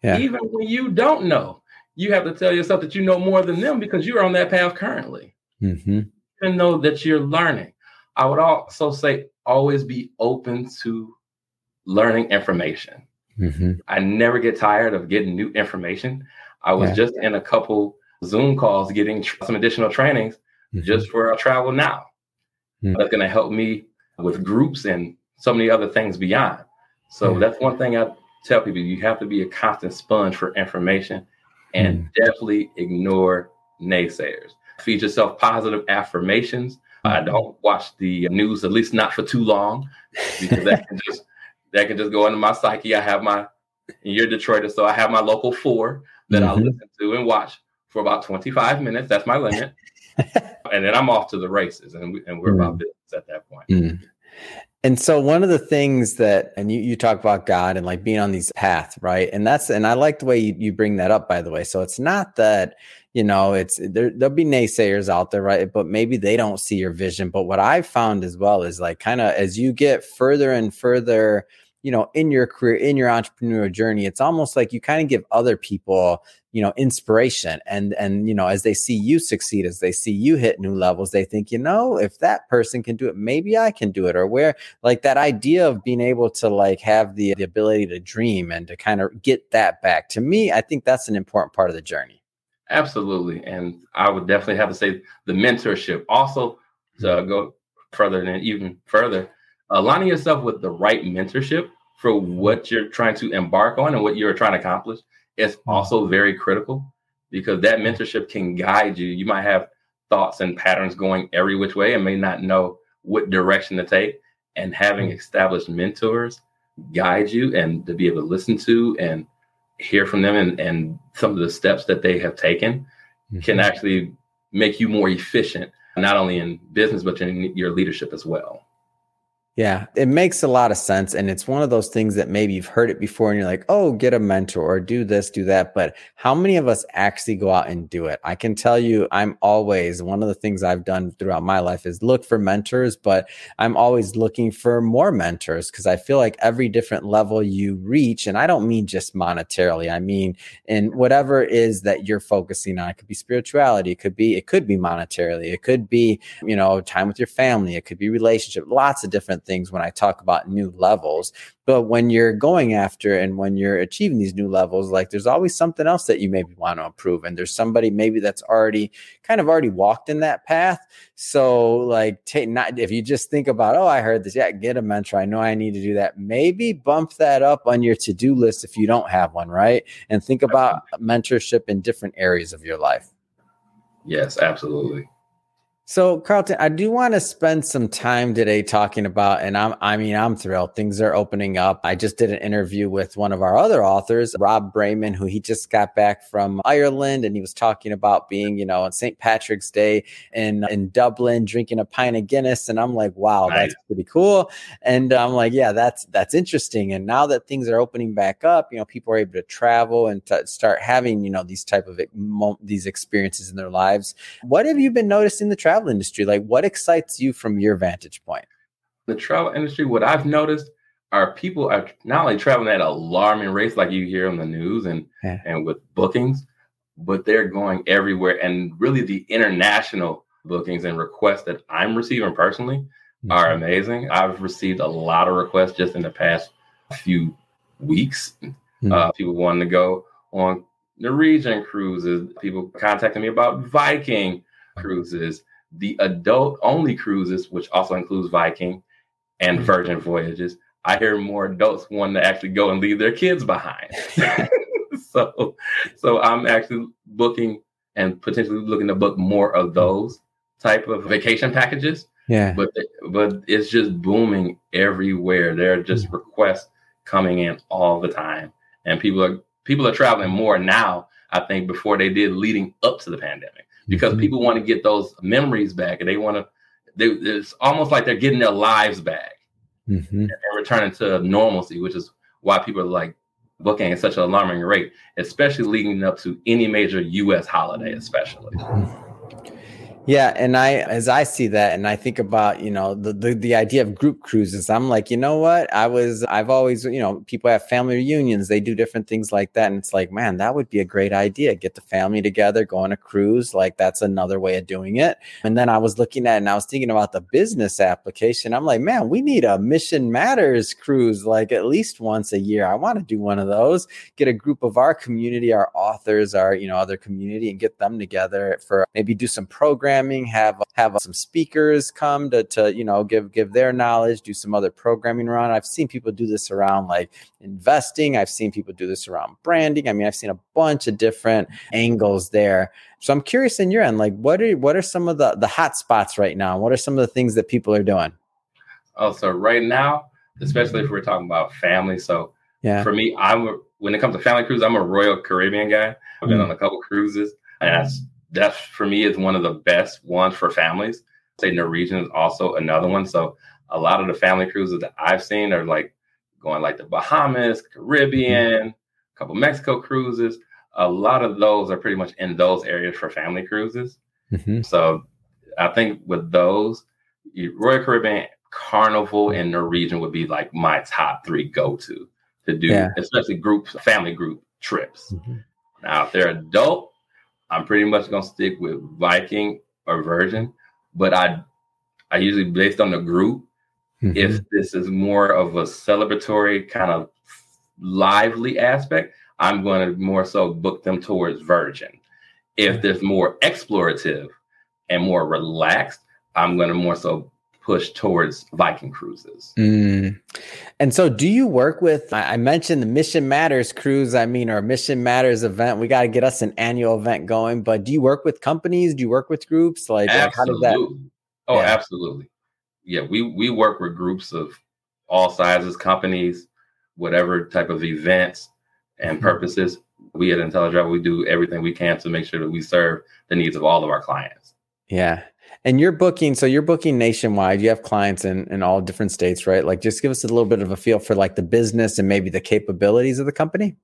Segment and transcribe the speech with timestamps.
[0.04, 0.18] Yeah.
[0.18, 1.62] Even when you don't know,
[1.94, 4.50] you have to tell yourself that you know more than them because you're on that
[4.50, 5.34] path currently.
[5.62, 6.00] Mm-hmm.
[6.42, 7.72] And know that you're learning.
[8.16, 11.14] I would also say always be open to
[11.86, 13.06] learning information.
[13.40, 13.72] Mm-hmm.
[13.88, 16.26] I never get tired of getting new information.
[16.62, 16.96] I was yeah.
[16.96, 20.34] just in a couple Zoom calls getting tr- some additional trainings
[20.74, 20.82] mm-hmm.
[20.82, 22.04] just for our travel now.
[22.84, 22.98] Mm-hmm.
[22.98, 23.86] That's going to help me
[24.18, 26.58] with groups and so many other things beyond.
[27.10, 28.10] So that's one thing I
[28.44, 31.26] tell people you have to be a constant sponge for information
[31.74, 32.08] and mm.
[32.14, 33.50] definitely ignore
[33.80, 34.52] naysayers.
[34.80, 36.78] Feed yourself positive affirmations.
[37.04, 37.26] I mm.
[37.26, 39.88] don't watch the news, at least not for too long,
[40.40, 41.24] because that can just
[41.72, 42.94] that can just go into my psyche.
[42.94, 43.46] I have my
[44.02, 46.50] you're Detroiter, so I have my local four that mm-hmm.
[46.50, 49.08] I listen to and watch for about 25 minutes.
[49.08, 49.72] That's my limit.
[50.16, 52.56] and then I'm off to the races, and, we, and we're mm.
[52.56, 53.68] about business at that point.
[53.68, 54.00] Mm.
[54.84, 58.04] And so one of the things that, and you, you talk about God and like
[58.04, 59.30] being on these paths, right?
[59.32, 61.64] And that's, and I like the way you, you bring that up, by the way.
[61.64, 62.76] So it's not that,
[63.14, 65.72] you know, it's there, there'll be naysayers out there, right?
[65.72, 67.30] But maybe they don't see your vision.
[67.30, 70.74] But what I've found as well is like kind of as you get further and
[70.74, 71.46] further,
[71.84, 75.08] you know, in your career, in your entrepreneurial journey, it's almost like you kind of
[75.08, 79.66] give other people you know inspiration and and you know as they see you succeed
[79.66, 82.94] as they see you hit new levels they think you know if that person can
[82.94, 84.54] do it maybe i can do it or where
[84.84, 88.68] like that idea of being able to like have the, the ability to dream and
[88.68, 91.74] to kind of get that back to me i think that's an important part of
[91.74, 92.22] the journey
[92.70, 96.56] absolutely and i would definitely have to say the mentorship also
[97.00, 97.28] to mm-hmm.
[97.28, 97.52] go
[97.90, 99.28] further than even further
[99.70, 101.68] aligning yourself with the right mentorship
[102.00, 102.36] for mm-hmm.
[102.36, 105.00] what you're trying to embark on and what you're trying to accomplish
[105.36, 105.70] it's hmm.
[105.70, 106.92] also very critical
[107.30, 109.08] because that mentorship can guide you.
[109.08, 109.68] You might have
[110.10, 114.20] thoughts and patterns going every which way and may not know what direction to take.
[114.56, 115.16] And having hmm.
[115.16, 116.40] established mentors
[116.92, 119.26] guide you and to be able to listen to and
[119.78, 122.80] hear from them and, and some of the steps that they have taken
[123.32, 123.40] mm-hmm.
[123.40, 124.12] can actually
[124.52, 128.64] make you more efficient, not only in business, but in your leadership as well.
[129.56, 131.14] Yeah, it makes a lot of sense.
[131.14, 133.64] And it's one of those things that maybe you've heard it before and you're like,
[133.68, 135.74] oh, get a mentor or do this, do that.
[135.74, 138.18] But how many of us actually go out and do it?
[138.24, 141.86] I can tell you, I'm always one of the things I've done throughout my life
[141.86, 143.28] is look for mentors, but
[143.60, 148.26] I'm always looking for more mentors because I feel like every different level you reach,
[148.26, 150.36] and I don't mean just monetarily, I mean
[150.66, 152.88] in whatever is that you're focusing on.
[152.88, 156.56] It could be spirituality, it could be, it could be monetarily, it could be, you
[156.56, 159.90] know, time with your family, it could be relationship, lots of different things when I
[159.90, 161.32] talk about new levels.
[161.66, 165.54] But when you're going after and when you're achieving these new levels, like there's always
[165.54, 167.24] something else that you maybe want to improve.
[167.24, 170.80] And there's somebody maybe that's already kind of already walked in that path.
[171.14, 174.76] So like take not if you just think about, oh, I heard this, yeah, get
[174.76, 175.18] a mentor.
[175.18, 176.18] I know I need to do that.
[176.18, 179.84] Maybe bump that up on your to-do list if you don't have one, right?
[180.10, 183.08] And think about mentorship in different areas of your life.
[184.04, 185.08] Yes, absolutely.
[185.86, 189.98] So, Carlton, I do want to spend some time today talking about, and I'm, I
[189.98, 190.74] mean, I'm thrilled.
[190.74, 191.80] Things are opening up.
[191.84, 195.40] I just did an interview with one of our other authors, Rob Brayman, who he
[195.40, 199.18] just got back from Ireland, and he was talking about being, you know, on St.
[199.18, 203.58] Patrick's Day in in Dublin, drinking a pint of Guinness, and I'm like, wow, nice.
[203.58, 204.50] that's pretty cool.
[204.80, 206.94] And I'm like, yeah, that's that's interesting.
[206.94, 210.06] And now that things are opening back up, you know, people are able to travel
[210.06, 212.00] and to start having, you know, these type of
[212.62, 214.14] these experiences in their lives.
[214.44, 215.73] What have you been noticing the travel?
[215.74, 216.24] Travel industry?
[216.24, 218.44] Like, what excites you from your vantage point?
[219.06, 220.70] The travel industry, what I've noticed
[221.12, 224.86] are people are not only traveling at alarming rates like you hear on the news
[224.86, 225.40] and yeah.
[225.44, 226.46] and with bookings,
[226.96, 228.42] but they're going everywhere.
[228.42, 233.32] And really, the international bookings and requests that I'm receiving personally mm-hmm.
[233.32, 234.10] are amazing.
[234.10, 236.50] I've received a lot of requests just in the past
[236.92, 237.36] few
[237.78, 238.34] weeks.
[238.42, 238.92] Mm-hmm.
[238.92, 240.64] Uh, people wanting to go on
[240.98, 242.32] Norwegian cruises.
[242.40, 244.42] People contacting me about Viking
[244.76, 245.42] cruises,
[245.78, 248.82] the adult only cruises, which also includes Viking
[249.40, 249.66] and mm-hmm.
[249.66, 250.56] Virgin voyages.
[250.84, 253.90] I hear more adults wanting to actually go and leave their kids behind.
[255.10, 255.56] so,
[255.96, 257.62] so I'm actually booking
[257.96, 260.20] and potentially looking to book more of those
[260.60, 262.06] type of vacation packages.
[262.28, 262.52] Yeah.
[262.52, 262.70] But
[263.10, 265.54] but it's just booming everywhere.
[265.54, 266.16] There are just mm-hmm.
[266.16, 266.68] requests
[267.04, 268.52] coming in all the time,
[268.86, 271.08] and people are people are traveling more now.
[271.30, 274.20] I think before they did leading up to the pandemic because mm-hmm.
[274.20, 276.46] people want to get those memories back and they want to.
[276.96, 279.34] They, it's almost like they're getting their lives back
[279.88, 280.20] mm-hmm.
[280.20, 283.16] and returning to normalcy, which is why people are like
[283.60, 287.46] booking at such an alarming rate, especially leading up to any major U.S.
[287.46, 288.54] holiday, especially.
[288.56, 289.03] Mm-hmm.
[290.06, 293.32] Yeah, and I as I see that and I think about, you know, the, the
[293.34, 295.72] the idea of group cruises, I'm like, you know what?
[295.72, 299.54] I was I've always, you know, people have family reunions, they do different things like
[299.54, 301.54] that and it's like, man, that would be a great idea.
[301.54, 305.16] Get the family together, go on a cruise, like that's another way of doing it.
[305.42, 308.52] And then I was looking at and I was thinking about the business application.
[308.52, 312.66] I'm like, man, we need a Mission Matters cruise like at least once a year.
[312.66, 313.88] I want to do one of those.
[314.16, 317.78] Get a group of our community, our authors, our, you know, other community and get
[317.78, 322.74] them together for maybe do some programs programming, have have some speakers come to to
[322.74, 325.50] you know give give their knowledge, do some other programming around.
[325.50, 328.16] I've seen people do this around like investing.
[328.16, 329.88] I've seen people do this around branding.
[329.88, 332.72] I mean, I've seen a bunch of different angles there.
[332.98, 335.46] So I'm curious in your end, like what are what are some of the the
[335.46, 336.58] hot spots right now?
[336.58, 338.12] What are some of the things that people are doing?
[338.96, 340.06] Oh, so right now,
[340.40, 341.98] especially if we're talking about family.
[341.98, 342.32] So
[342.62, 345.94] yeah, for me, I'm when it comes to family cruise, I'm a Royal Caribbean guy.
[346.22, 346.44] I've been mm.
[346.44, 348.00] on a couple cruises, and that's
[348.34, 351.02] that for me is one of the best ones for families.
[351.40, 353.06] Say Norwegian is also another one.
[353.06, 353.36] So
[353.70, 355.94] a lot of the family cruises that I've seen are like
[356.40, 358.74] going like the Bahamas, Caribbean, a
[359.18, 360.38] couple Mexico cruises.
[360.76, 363.98] A lot of those are pretty much in those areas for family cruises.
[364.32, 364.62] Mm-hmm.
[364.62, 365.04] So
[365.58, 366.84] I think with those,
[367.56, 372.08] Royal Caribbean, Carnival, and Norwegian would be like my top three go to
[372.46, 372.90] to do, yeah.
[372.96, 375.12] especially group family group trips.
[375.12, 375.36] Mm-hmm.
[375.82, 376.93] Now, if they're adult,
[377.54, 380.52] I'm pretty much gonna stick with Viking or Virgin,
[380.94, 381.42] but I
[382.10, 383.44] I usually based on the group.
[384.02, 384.16] Mm-hmm.
[384.16, 387.10] If this is more of a celebratory kind of
[387.78, 391.88] lively aspect, I'm going to more so book them towards Virgin.
[392.56, 394.28] If there's more explorative
[394.90, 396.00] and more relaxed,
[396.36, 397.30] I'm going to more so
[397.64, 399.52] push towards Viking cruises.
[399.58, 400.20] Mm.
[400.78, 402.12] And so, do you work with?
[402.12, 404.14] I mentioned the Mission Matters cruise.
[404.14, 405.78] I mean, our Mission Matters event.
[405.78, 407.62] We got to get us an annual event going.
[407.62, 408.94] But do you work with companies?
[408.94, 409.88] Do you work with groups?
[409.88, 410.76] Like, like how does that?
[411.48, 411.60] Oh, yeah.
[411.60, 412.30] absolutely.
[412.84, 414.52] Yeah, we we work with groups of
[415.08, 416.46] all sizes, companies,
[416.96, 418.50] whatever type of events
[418.98, 419.26] and mm-hmm.
[419.26, 419.78] purposes.
[420.12, 423.36] We at InteleTravel, we do everything we can to make sure that we serve the
[423.36, 424.54] needs of all of our clients.
[424.88, 425.22] Yeah.
[425.66, 427.62] And you're booking, so you're booking nationwide.
[427.62, 429.64] You have clients in, in all different states, right?
[429.64, 432.06] Like, just give us a little bit of a feel for like the business and
[432.06, 433.76] maybe the capabilities of the company.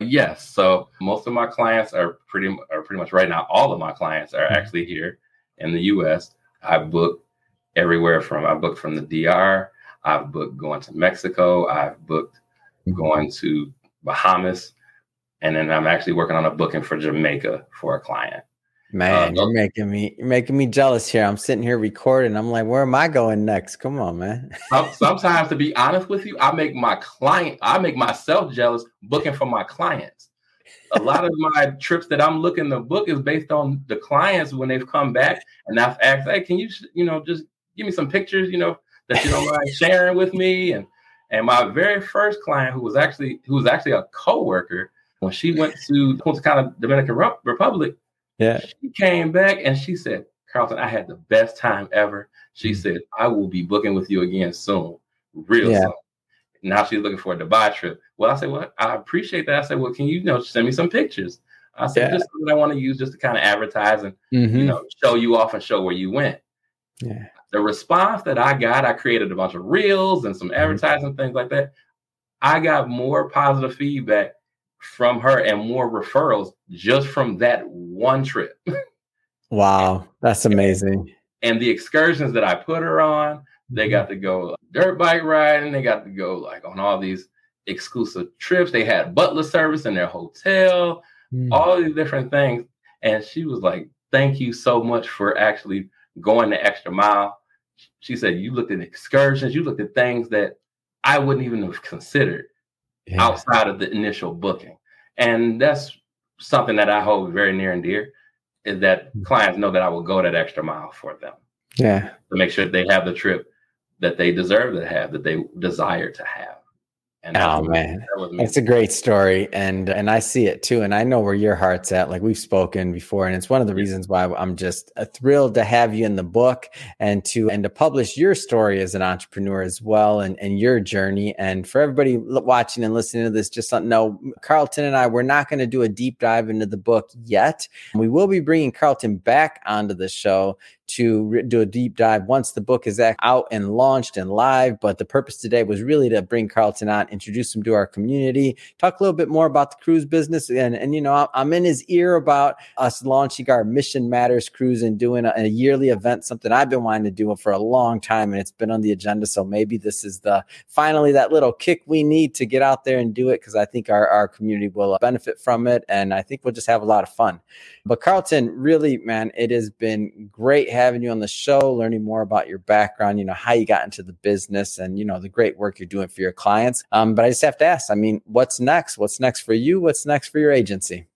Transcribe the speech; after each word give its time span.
Yes. 0.00 0.48
So 0.48 0.88
most 1.00 1.26
of 1.26 1.32
my 1.32 1.46
clients 1.46 1.92
are 1.92 2.18
pretty 2.26 2.54
are 2.70 2.82
pretty 2.82 2.98
much 2.98 3.12
right 3.12 3.28
now. 3.28 3.46
All 3.50 3.72
of 3.72 3.78
my 3.78 3.92
clients 3.92 4.34
are 4.34 4.44
mm-hmm. 4.44 4.54
actually 4.54 4.84
here 4.84 5.18
in 5.58 5.72
the 5.72 5.80
U.S. 5.82 6.34
I've 6.62 6.90
booked 6.90 7.24
everywhere 7.76 8.20
from 8.20 8.44
I 8.44 8.54
booked 8.54 8.78
from 8.78 8.94
the 8.94 9.02
DR. 9.24 9.70
I've 10.04 10.32
booked 10.32 10.56
going 10.56 10.80
to 10.82 10.96
Mexico. 10.96 11.66
I've 11.68 12.04
booked 12.06 12.40
mm-hmm. 12.86 12.92
going 12.96 13.30
to 13.32 13.72
Bahamas, 14.02 14.74
and 15.40 15.56
then 15.56 15.70
I'm 15.70 15.86
actually 15.86 16.12
working 16.12 16.36
on 16.36 16.44
a 16.44 16.50
booking 16.50 16.82
for 16.82 16.98
Jamaica 16.98 17.66
for 17.80 17.96
a 17.96 18.00
client. 18.00 18.44
Man, 18.92 19.36
uh, 19.36 19.42
you're 19.42 19.52
making 19.52 19.90
me 19.90 20.14
you're 20.16 20.26
making 20.26 20.56
me 20.56 20.66
jealous 20.66 21.08
here. 21.08 21.24
I'm 21.24 21.36
sitting 21.36 21.62
here 21.62 21.78
recording. 21.78 22.36
I'm 22.36 22.50
like, 22.50 22.66
where 22.66 22.82
am 22.82 22.94
I 22.94 23.08
going 23.08 23.44
next? 23.44 23.76
Come 23.76 23.98
on, 23.98 24.18
man. 24.18 24.50
Sometimes, 24.92 25.48
to 25.48 25.56
be 25.56 25.74
honest 25.74 26.08
with 26.08 26.24
you, 26.24 26.38
I 26.38 26.52
make 26.52 26.74
my 26.74 26.96
client, 26.96 27.58
I 27.62 27.78
make 27.78 27.96
myself 27.96 28.52
jealous 28.52 28.84
booking 29.02 29.34
for 29.34 29.46
my 29.46 29.64
clients. 29.64 30.30
A 30.92 31.02
lot 31.02 31.24
of 31.24 31.32
my 31.36 31.72
trips 31.80 32.06
that 32.08 32.20
I'm 32.20 32.40
looking 32.40 32.70
to 32.70 32.80
book 32.80 33.08
is 33.08 33.20
based 33.20 33.50
on 33.50 33.82
the 33.88 33.96
clients 33.96 34.52
when 34.52 34.68
they've 34.68 34.86
come 34.86 35.12
back 35.12 35.42
and 35.66 35.80
I've 35.80 35.98
asked, 36.00 36.28
hey, 36.28 36.40
can 36.42 36.58
you, 36.58 36.68
you 36.94 37.04
know, 37.04 37.22
just 37.24 37.44
give 37.76 37.86
me 37.86 37.92
some 37.92 38.08
pictures, 38.08 38.50
you 38.50 38.58
know, 38.58 38.78
that 39.08 39.24
you 39.24 39.30
don't 39.30 39.46
mind 39.50 39.68
sharing 39.74 40.16
with 40.16 40.32
me. 40.32 40.72
And 40.72 40.86
and 41.30 41.44
my 41.44 41.64
very 41.64 42.00
first 42.00 42.40
client, 42.42 42.72
who 42.72 42.82
was 42.82 42.94
actually 42.94 43.40
who 43.46 43.56
was 43.56 43.66
actually 43.66 43.92
a 43.92 44.04
coworker, 44.12 44.92
when 45.20 45.32
she 45.32 45.52
went 45.52 45.74
to 45.88 46.16
Punta 46.18 46.40
Cana, 46.40 46.74
Dominican 46.78 47.16
Republic, 47.44 47.96
yeah. 48.38 48.60
She 48.80 48.90
came 48.90 49.32
back 49.32 49.58
and 49.64 49.76
she 49.76 49.96
said, 49.96 50.26
Carlton, 50.52 50.78
I 50.78 50.88
had 50.88 51.06
the 51.06 51.16
best 51.16 51.56
time 51.56 51.88
ever. 51.92 52.28
She 52.54 52.70
mm-hmm. 52.70 52.80
said, 52.80 53.00
I 53.18 53.28
will 53.28 53.48
be 53.48 53.62
booking 53.62 53.94
with 53.94 54.10
you 54.10 54.22
again 54.22 54.52
soon, 54.52 54.96
real 55.34 55.70
yeah. 55.70 55.80
soon. 55.80 55.92
Now 56.62 56.84
she's 56.84 57.00
looking 57.00 57.18
for 57.18 57.34
a 57.34 57.36
Dubai 57.36 57.74
trip. 57.74 58.00
Well, 58.16 58.30
I 58.30 58.36
said, 58.36 58.50
Well, 58.50 58.72
I 58.78 58.94
appreciate 58.94 59.46
that. 59.46 59.62
I 59.62 59.66
said, 59.66 59.78
Well, 59.78 59.92
can 59.92 60.06
you, 60.06 60.18
you 60.18 60.24
know 60.24 60.40
send 60.40 60.66
me 60.66 60.72
some 60.72 60.88
pictures? 60.88 61.40
I 61.78 61.86
said, 61.86 62.10
yeah. 62.10 62.18
just 62.18 62.28
what 62.38 62.50
I 62.50 62.54
want 62.54 62.72
to 62.72 62.78
use 62.78 62.96
just 62.96 63.12
to 63.12 63.18
kind 63.18 63.36
of 63.36 63.42
advertise 63.42 64.02
and 64.02 64.14
mm-hmm. 64.32 64.56
you 64.56 64.64
know 64.64 64.84
show 65.02 65.14
you 65.14 65.36
off 65.36 65.54
and 65.54 65.62
show 65.62 65.82
where 65.82 65.94
you 65.94 66.10
went. 66.10 66.40
Yeah. 67.02 67.26
The 67.52 67.60
response 67.60 68.22
that 68.22 68.38
I 68.38 68.54
got, 68.54 68.84
I 68.84 68.92
created 68.92 69.30
a 69.30 69.34
bunch 69.34 69.54
of 69.54 69.64
reels 69.64 70.24
and 70.24 70.36
some 70.36 70.48
mm-hmm. 70.48 70.60
advertising 70.60 71.08
mm-hmm. 71.08 71.16
things 71.16 71.34
like 71.34 71.50
that. 71.50 71.72
I 72.40 72.60
got 72.60 72.88
more 72.88 73.28
positive 73.28 73.74
feedback 73.74 74.35
from 74.78 75.20
her 75.20 75.40
and 75.40 75.68
more 75.68 75.90
referrals 75.90 76.52
just 76.70 77.08
from 77.08 77.38
that 77.38 77.66
one 77.68 78.24
trip. 78.24 78.58
wow, 79.50 80.06
that's 80.20 80.44
amazing. 80.44 81.12
And 81.42 81.60
the 81.60 81.68
excursions 81.68 82.32
that 82.32 82.44
I 82.44 82.54
put 82.54 82.82
her 82.82 83.00
on, 83.00 83.44
they 83.70 83.84
mm-hmm. 83.84 83.90
got 83.90 84.08
to 84.08 84.16
go 84.16 84.56
dirt 84.72 84.98
bike 84.98 85.22
riding, 85.22 85.72
they 85.72 85.82
got 85.82 86.04
to 86.04 86.10
go 86.10 86.36
like 86.36 86.64
on 86.64 86.78
all 86.78 86.98
these 86.98 87.28
exclusive 87.66 88.28
trips. 88.38 88.70
They 88.70 88.84
had 88.84 89.14
butler 89.14 89.42
service 89.42 89.86
in 89.86 89.94
their 89.94 90.06
hotel, 90.06 91.02
mm. 91.32 91.48
all 91.50 91.82
these 91.82 91.94
different 91.94 92.30
things. 92.30 92.64
And 93.02 93.24
she 93.24 93.44
was 93.44 93.60
like, 93.60 93.88
Thank 94.12 94.38
you 94.38 94.52
so 94.52 94.82
much 94.82 95.08
for 95.08 95.36
actually 95.36 95.90
going 96.20 96.50
the 96.50 96.64
extra 96.64 96.92
mile. 96.92 97.36
She 98.00 98.16
said, 98.16 98.38
You 98.38 98.52
looked 98.52 98.70
at 98.70 98.80
excursions, 98.80 99.54
you 99.54 99.62
looked 99.62 99.80
at 99.80 99.94
things 99.94 100.28
that 100.30 100.54
I 101.04 101.18
wouldn't 101.18 101.44
even 101.44 101.62
have 101.62 101.82
considered 101.82 102.46
yeah. 103.06 103.22
outside 103.22 103.68
of 103.68 103.78
the 103.78 103.90
initial 103.90 104.32
booking. 104.32 104.76
And 105.16 105.60
that's 105.60 105.96
something 106.38 106.76
that 106.76 106.90
I 106.90 107.00
hold 107.00 107.32
very 107.32 107.52
near 107.52 107.72
and 107.72 107.82
dear 107.82 108.12
is 108.64 108.80
that 108.80 109.14
mm. 109.16 109.24
clients 109.24 109.58
know 109.58 109.70
that 109.70 109.82
I 109.82 109.88
will 109.88 110.02
go 110.02 110.20
that 110.22 110.34
extra 110.34 110.62
mile 110.62 110.90
for 110.90 111.16
them. 111.20 111.34
Yeah. 111.78 112.10
To 112.30 112.36
make 112.36 112.50
sure 112.50 112.66
they 112.66 112.86
have 112.90 113.04
the 113.04 113.14
trip 113.14 113.50
that 114.00 114.18
they 114.18 114.32
deserve 114.32 114.74
to 114.74 114.86
have, 114.86 115.12
that 115.12 115.22
they 115.22 115.44
desire 115.58 116.10
to 116.10 116.24
have. 116.24 116.55
And 117.26 117.36
oh 117.38 117.60
man, 117.60 118.06
it's 118.34 118.56
a 118.56 118.62
great 118.62 118.92
story, 118.92 119.48
and 119.52 119.88
and 119.88 120.08
I 120.08 120.20
see 120.20 120.46
it 120.46 120.62
too, 120.62 120.82
and 120.82 120.94
I 120.94 121.02
know 121.02 121.18
where 121.18 121.34
your 121.34 121.56
heart's 121.56 121.90
at. 121.90 122.08
Like 122.08 122.22
we've 122.22 122.38
spoken 122.38 122.92
before, 122.92 123.26
and 123.26 123.34
it's 123.34 123.50
one 123.50 123.60
of 123.60 123.66
the 123.66 123.74
reasons 123.74 124.06
why 124.06 124.32
I'm 124.32 124.54
just 124.54 124.92
uh, 124.96 125.06
thrilled 125.06 125.54
to 125.54 125.64
have 125.64 125.92
you 125.92 126.06
in 126.06 126.14
the 126.14 126.22
book 126.22 126.68
and 127.00 127.24
to 127.24 127.50
and 127.50 127.64
to 127.64 127.68
publish 127.68 128.16
your 128.16 128.36
story 128.36 128.80
as 128.80 128.94
an 128.94 129.02
entrepreneur 129.02 129.62
as 129.62 129.82
well, 129.82 130.20
and 130.20 130.38
and 130.38 130.60
your 130.60 130.78
journey. 130.78 131.34
And 131.36 131.66
for 131.66 131.80
everybody 131.80 132.16
watching 132.16 132.84
and 132.84 132.94
listening 132.94 133.24
to 133.24 133.30
this, 133.30 133.48
just 133.48 133.72
know 133.72 134.20
Carlton 134.42 134.84
and 134.84 134.96
I 134.96 135.08
we're 135.08 135.22
not 135.22 135.48
going 135.48 135.58
to 135.58 135.66
do 135.66 135.82
a 135.82 135.88
deep 135.88 136.20
dive 136.20 136.48
into 136.48 136.66
the 136.66 136.76
book 136.76 137.10
yet. 137.24 137.66
We 137.96 138.08
will 138.08 138.28
be 138.28 138.38
bringing 138.38 138.70
Carlton 138.70 139.16
back 139.16 139.60
onto 139.66 139.94
the 139.94 140.08
show 140.08 140.58
to 140.88 141.24
re- 141.24 141.42
do 141.42 141.60
a 141.60 141.66
deep 141.66 141.96
dive 141.96 142.24
once 142.24 142.52
the 142.52 142.60
book 142.60 142.86
is 142.86 143.00
out 143.00 143.46
and 143.50 143.74
launched 143.76 144.16
and 144.16 144.30
live. 144.30 144.80
But 144.80 144.98
the 144.98 145.04
purpose 145.04 145.36
today 145.36 145.62
was 145.62 145.82
really 145.82 146.08
to 146.10 146.22
bring 146.22 146.48
Carlton 146.48 146.88
on, 146.88 147.08
introduce 147.08 147.54
him 147.54 147.62
to 147.64 147.74
our 147.74 147.86
community, 147.86 148.56
talk 148.78 149.00
a 149.00 149.02
little 149.02 149.16
bit 149.16 149.28
more 149.28 149.46
about 149.46 149.70
the 149.70 149.76
cruise 149.82 150.04
business. 150.04 150.50
And, 150.50 150.74
and 150.74 150.94
you 150.94 151.00
know, 151.00 151.28
I'm 151.34 151.52
in 151.52 151.64
his 151.64 151.84
ear 151.84 152.14
about 152.14 152.56
us 152.76 153.04
launching 153.04 153.50
our 153.50 153.64
Mission 153.64 154.08
Matters 154.08 154.48
cruise 154.48 154.82
and 154.82 154.98
doing 154.98 155.24
a, 155.24 155.32
a 155.36 155.46
yearly 155.46 155.88
event, 155.88 156.24
something 156.24 156.52
I've 156.52 156.70
been 156.70 156.82
wanting 156.82 157.04
to 157.04 157.10
do 157.10 157.34
for 157.36 157.52
a 157.52 157.58
long 157.58 158.00
time. 158.00 158.32
And 158.32 158.40
it's 158.40 158.52
been 158.52 158.70
on 158.70 158.80
the 158.80 158.92
agenda. 158.92 159.26
So 159.26 159.44
maybe 159.44 159.76
this 159.76 160.04
is 160.04 160.20
the 160.20 160.44
finally 160.66 161.12
that 161.12 161.32
little 161.32 161.52
kick 161.52 161.82
we 161.86 162.02
need 162.02 162.34
to 162.36 162.46
get 162.46 162.62
out 162.62 162.84
there 162.84 162.98
and 162.98 163.12
do 163.12 163.30
it 163.30 163.40
because 163.40 163.54
I 163.54 163.64
think 163.64 163.90
our, 163.90 164.08
our 164.08 164.28
community 164.28 164.68
will 164.68 164.96
benefit 165.00 165.38
from 165.40 165.66
it. 165.66 165.84
And 165.88 166.14
I 166.14 166.22
think 166.22 166.44
we'll 166.44 166.54
just 166.54 166.66
have 166.68 166.82
a 166.82 166.86
lot 166.86 167.02
of 167.02 167.08
fun. 167.08 167.40
But 167.84 168.00
Carlton, 168.00 168.50
really, 168.50 168.98
man, 168.98 169.32
it 169.36 169.50
has 169.50 169.70
been 169.70 170.28
great 170.32 170.68
having 170.76 171.02
you 171.02 171.10
on 171.10 171.18
the 171.18 171.28
show, 171.28 171.74
learning 171.74 172.04
more 172.04 172.22
about 172.22 172.48
your 172.48 172.58
background, 172.58 173.18
you 173.18 173.24
know, 173.24 173.34
how 173.34 173.52
you 173.52 173.66
got 173.66 173.84
into 173.84 174.02
the 174.02 174.12
business 174.12 174.78
and, 174.78 174.98
you 174.98 175.04
know, 175.04 175.18
the 175.18 175.28
great 175.28 175.58
work 175.58 175.78
you're 175.78 175.86
doing 175.86 176.08
for 176.08 176.20
your 176.20 176.32
clients. 176.32 176.84
Um, 176.92 177.14
but 177.14 177.24
I 177.24 177.30
just 177.30 177.42
have 177.42 177.58
to 177.58 177.64
ask, 177.64 177.90
I 177.90 177.94
mean, 177.94 178.22
what's 178.24 178.60
next? 178.60 178.98
What's 178.98 179.18
next 179.18 179.40
for 179.40 179.54
you? 179.54 179.80
What's 179.80 180.06
next 180.06 180.28
for 180.28 180.38
your 180.38 180.52
agency? 180.52 181.06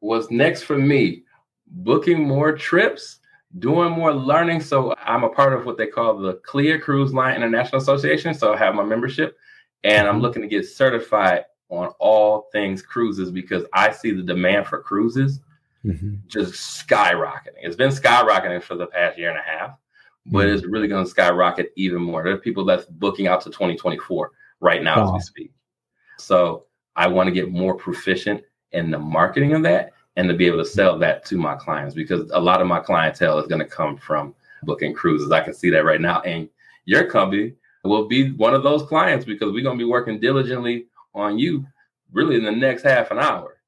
What's 0.00 0.30
next 0.30 0.62
for 0.62 0.76
me? 0.76 1.22
Booking 1.68 2.26
more 2.26 2.56
trips, 2.56 3.20
doing 3.58 3.92
more 3.92 4.12
learning. 4.12 4.60
So 4.60 4.94
I'm 4.98 5.24
a 5.24 5.28
part 5.28 5.52
of 5.52 5.66
what 5.66 5.78
they 5.78 5.86
call 5.86 6.18
the 6.18 6.34
CLIA 6.44 6.78
Cruise 6.78 7.14
Line 7.14 7.36
International 7.36 7.80
Association. 7.80 8.34
So 8.34 8.52
I 8.52 8.56
have 8.56 8.74
my 8.74 8.84
membership 8.84 9.36
and 9.84 10.06
I'm 10.06 10.14
mm-hmm. 10.14 10.22
looking 10.22 10.42
to 10.42 10.48
get 10.48 10.66
certified 10.66 11.44
on 11.68 11.88
all 11.98 12.48
things 12.52 12.82
cruises 12.82 13.30
because 13.30 13.64
I 13.72 13.90
see 13.90 14.12
the 14.12 14.22
demand 14.22 14.66
for 14.66 14.80
cruises 14.80 15.40
mm-hmm. 15.86 16.14
just 16.26 16.86
skyrocketing. 16.86 17.62
It's 17.62 17.76
been 17.76 17.90
skyrocketing 17.90 18.62
for 18.62 18.74
the 18.74 18.86
past 18.86 19.18
year 19.18 19.30
and 19.30 19.38
a 19.38 19.42
half, 19.42 19.78
but 20.26 20.46
mm-hmm. 20.46 20.56
it's 20.56 20.66
really 20.66 20.88
going 20.88 21.04
to 21.04 21.10
skyrocket 21.10 21.72
even 21.76 22.02
more. 22.02 22.22
There 22.22 22.32
are 22.32 22.38
people 22.38 22.64
that's 22.64 22.84
booking 22.86 23.26
out 23.26 23.40
to 23.42 23.50
2024 23.50 24.30
right 24.60 24.82
now 24.82 25.06
as 25.06 25.12
we 25.12 25.20
speak. 25.20 25.52
So 26.18 26.64
I 26.96 27.06
want 27.06 27.28
to 27.28 27.32
get 27.32 27.50
more 27.50 27.74
proficient 27.74 28.42
in 28.72 28.90
the 28.90 28.98
marketing 28.98 29.52
of 29.54 29.62
that 29.62 29.92
and 30.16 30.28
to 30.28 30.34
be 30.34 30.46
able 30.46 30.58
to 30.58 30.64
sell 30.64 30.98
that 30.98 31.24
to 31.26 31.36
my 31.36 31.54
clients 31.54 31.94
because 31.94 32.30
a 32.30 32.40
lot 32.40 32.60
of 32.60 32.66
my 32.66 32.80
clientele 32.80 33.38
is 33.38 33.46
going 33.46 33.60
to 33.60 33.66
come 33.66 33.96
from 33.96 34.34
booking 34.62 34.94
cruises. 34.94 35.30
I 35.30 35.42
can 35.42 35.54
see 35.54 35.70
that 35.70 35.84
right 35.84 36.00
now. 36.00 36.20
And 36.22 36.48
your 36.86 37.04
company 37.04 37.54
will 37.84 38.08
be 38.08 38.32
one 38.32 38.54
of 38.54 38.62
those 38.62 38.82
clients 38.84 39.24
because 39.24 39.52
we're 39.52 39.62
going 39.62 39.78
to 39.78 39.84
be 39.84 39.88
working 39.88 40.18
diligently 40.18 40.86
on 41.14 41.38
you 41.38 41.66
really 42.12 42.36
in 42.36 42.44
the 42.44 42.52
next 42.52 42.82
half 42.82 43.10
an 43.10 43.18
hour. 43.18 43.58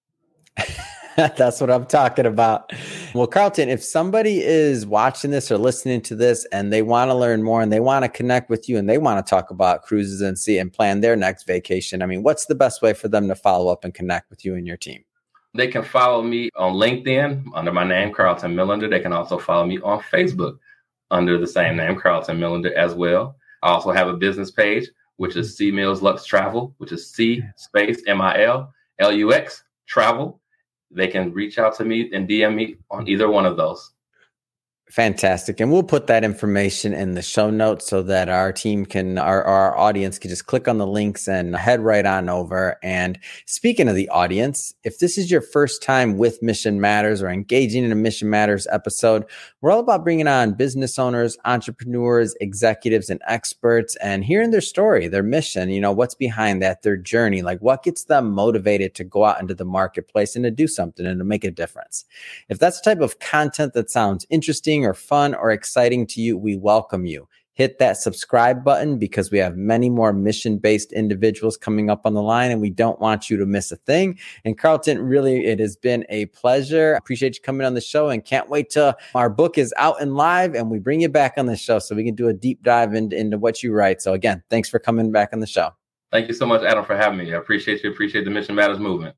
That's 1.36 1.60
what 1.60 1.68
I'm 1.68 1.84
talking 1.84 2.26
about. 2.26 2.72
Well, 3.12 3.26
Carlton, 3.26 3.68
if 3.68 3.82
somebody 3.82 4.40
is 4.40 4.86
watching 4.86 5.32
this 5.32 5.50
or 5.50 5.58
listening 5.58 6.00
to 6.02 6.14
this 6.14 6.46
and 6.52 6.72
they 6.72 6.80
want 6.80 7.10
to 7.10 7.14
learn 7.14 7.42
more 7.42 7.60
and 7.60 7.72
they 7.72 7.80
want 7.80 8.04
to 8.04 8.08
connect 8.08 8.48
with 8.48 8.68
you 8.68 8.78
and 8.78 8.88
they 8.88 8.98
want 8.98 9.26
to 9.26 9.28
talk 9.28 9.50
about 9.50 9.82
cruises 9.82 10.20
and 10.20 10.38
see 10.38 10.58
and 10.58 10.72
plan 10.72 11.00
their 11.00 11.16
next 11.16 11.42
vacation, 11.42 12.02
I 12.02 12.06
mean, 12.06 12.22
what's 12.22 12.46
the 12.46 12.54
best 12.54 12.82
way 12.82 12.92
for 12.92 13.08
them 13.08 13.26
to 13.26 13.34
follow 13.34 13.72
up 13.72 13.82
and 13.82 13.92
connect 13.92 14.30
with 14.30 14.44
you 14.44 14.54
and 14.54 14.64
your 14.64 14.76
team? 14.76 15.02
They 15.54 15.66
can 15.66 15.82
follow 15.82 16.22
me 16.22 16.50
on 16.54 16.74
LinkedIn 16.74 17.46
under 17.52 17.72
my 17.72 17.82
name, 17.82 18.12
Carlton 18.12 18.54
Millinder. 18.54 18.88
They 18.88 19.00
can 19.00 19.12
also 19.12 19.38
follow 19.38 19.66
me 19.66 19.80
on 19.80 19.98
Facebook 19.98 20.56
under 21.10 21.36
the 21.36 21.48
same 21.48 21.76
name, 21.76 21.98
Carlton 21.98 22.38
Millinder, 22.38 22.72
as 22.74 22.94
well. 22.94 23.34
I 23.64 23.70
also 23.70 23.90
have 23.90 24.06
a 24.06 24.16
business 24.16 24.52
page, 24.52 24.88
which 25.16 25.34
is 25.34 25.56
C 25.56 25.72
Mills 25.72 26.00
Lux 26.00 26.24
Travel, 26.24 26.76
which 26.78 26.92
is 26.92 27.10
C 27.10 27.42
space 27.56 28.04
M 28.06 28.20
I 28.20 28.44
L 28.44 28.72
L 29.00 29.10
U 29.10 29.32
X 29.32 29.64
Travel 29.88 30.40
they 30.90 31.08
can 31.08 31.32
reach 31.32 31.58
out 31.58 31.74
to 31.76 31.84
me 31.84 32.10
and 32.12 32.28
DM 32.28 32.54
me 32.54 32.76
on 32.90 33.08
either 33.08 33.28
one 33.28 33.46
of 33.46 33.56
those. 33.56 33.92
Fantastic. 34.90 35.60
And 35.60 35.70
we'll 35.70 35.82
put 35.82 36.06
that 36.06 36.24
information 36.24 36.94
in 36.94 37.12
the 37.12 37.20
show 37.20 37.50
notes 37.50 37.86
so 37.86 38.02
that 38.04 38.30
our 38.30 38.52
team 38.52 38.86
can, 38.86 39.18
our, 39.18 39.44
our 39.44 39.76
audience 39.76 40.18
can 40.18 40.30
just 40.30 40.46
click 40.46 40.66
on 40.66 40.78
the 40.78 40.86
links 40.86 41.28
and 41.28 41.54
head 41.54 41.80
right 41.80 42.06
on 42.06 42.30
over. 42.30 42.78
And 42.82 43.18
speaking 43.44 43.88
of 43.88 43.94
the 43.94 44.08
audience, 44.08 44.72
if 44.84 44.98
this 44.98 45.18
is 45.18 45.30
your 45.30 45.42
first 45.42 45.82
time 45.82 46.16
with 46.16 46.42
Mission 46.42 46.80
Matters 46.80 47.20
or 47.20 47.28
engaging 47.28 47.84
in 47.84 47.92
a 47.92 47.96
Mission 47.96 48.30
Matters 48.30 48.66
episode, 48.72 49.26
we're 49.60 49.70
all 49.70 49.80
about 49.80 50.04
bringing 50.04 50.26
on 50.26 50.54
business 50.54 50.98
owners, 50.98 51.36
entrepreneurs, 51.44 52.34
executives, 52.40 53.10
and 53.10 53.20
experts 53.28 53.94
and 53.96 54.24
hearing 54.24 54.52
their 54.52 54.62
story, 54.62 55.06
their 55.06 55.22
mission, 55.22 55.68
you 55.68 55.82
know, 55.82 55.92
what's 55.92 56.14
behind 56.14 56.62
that, 56.62 56.80
their 56.82 56.96
journey, 56.96 57.42
like 57.42 57.60
what 57.60 57.82
gets 57.82 58.04
them 58.04 58.30
motivated 58.30 58.94
to 58.94 59.04
go 59.04 59.26
out 59.26 59.40
into 59.40 59.54
the 59.54 59.66
marketplace 59.66 60.34
and 60.34 60.44
to 60.44 60.50
do 60.50 60.66
something 60.66 61.04
and 61.04 61.20
to 61.20 61.24
make 61.24 61.44
a 61.44 61.50
difference. 61.50 62.06
If 62.48 62.58
that's 62.58 62.80
the 62.80 62.90
type 62.90 63.02
of 63.02 63.18
content 63.18 63.74
that 63.74 63.90
sounds 63.90 64.26
interesting, 64.30 64.77
or 64.84 64.94
fun 64.94 65.34
or 65.34 65.50
exciting 65.50 66.06
to 66.08 66.20
you, 66.20 66.36
we 66.36 66.56
welcome 66.56 67.06
you. 67.06 67.28
Hit 67.54 67.80
that 67.80 67.96
subscribe 67.96 68.62
button 68.62 68.98
because 68.98 69.32
we 69.32 69.38
have 69.38 69.56
many 69.56 69.90
more 69.90 70.12
mission 70.12 70.58
based 70.58 70.92
individuals 70.92 71.56
coming 71.56 71.90
up 71.90 72.02
on 72.04 72.14
the 72.14 72.22
line 72.22 72.52
and 72.52 72.60
we 72.60 72.70
don't 72.70 73.00
want 73.00 73.28
you 73.28 73.36
to 73.36 73.46
miss 73.46 73.72
a 73.72 73.76
thing. 73.76 74.16
And 74.44 74.56
Carlton, 74.56 75.02
really, 75.02 75.44
it 75.44 75.58
has 75.58 75.76
been 75.76 76.06
a 76.08 76.26
pleasure. 76.26 76.94
Appreciate 76.94 77.34
you 77.34 77.42
coming 77.42 77.66
on 77.66 77.74
the 77.74 77.80
show 77.80 78.10
and 78.10 78.24
can't 78.24 78.48
wait 78.48 78.70
till 78.70 78.94
our 79.16 79.28
book 79.28 79.58
is 79.58 79.74
out 79.76 80.00
and 80.00 80.14
live 80.14 80.54
and 80.54 80.70
we 80.70 80.78
bring 80.78 81.00
you 81.00 81.08
back 81.08 81.34
on 81.36 81.46
the 81.46 81.56
show 81.56 81.80
so 81.80 81.96
we 81.96 82.04
can 82.04 82.14
do 82.14 82.28
a 82.28 82.32
deep 82.32 82.62
dive 82.62 82.94
into, 82.94 83.16
into 83.16 83.38
what 83.38 83.60
you 83.62 83.72
write. 83.72 84.00
So, 84.02 84.12
again, 84.12 84.42
thanks 84.50 84.68
for 84.68 84.78
coming 84.78 85.10
back 85.10 85.30
on 85.32 85.40
the 85.40 85.46
show. 85.46 85.70
Thank 86.10 86.28
you 86.28 86.34
so 86.34 86.46
much, 86.46 86.62
Adam, 86.62 86.84
for 86.84 86.96
having 86.96 87.18
me. 87.18 87.34
I 87.34 87.36
appreciate 87.36 87.82
you. 87.82 87.90
Appreciate 87.90 88.24
the 88.24 88.30
Mission 88.30 88.54
Matters 88.54 88.78
movement. 88.78 89.06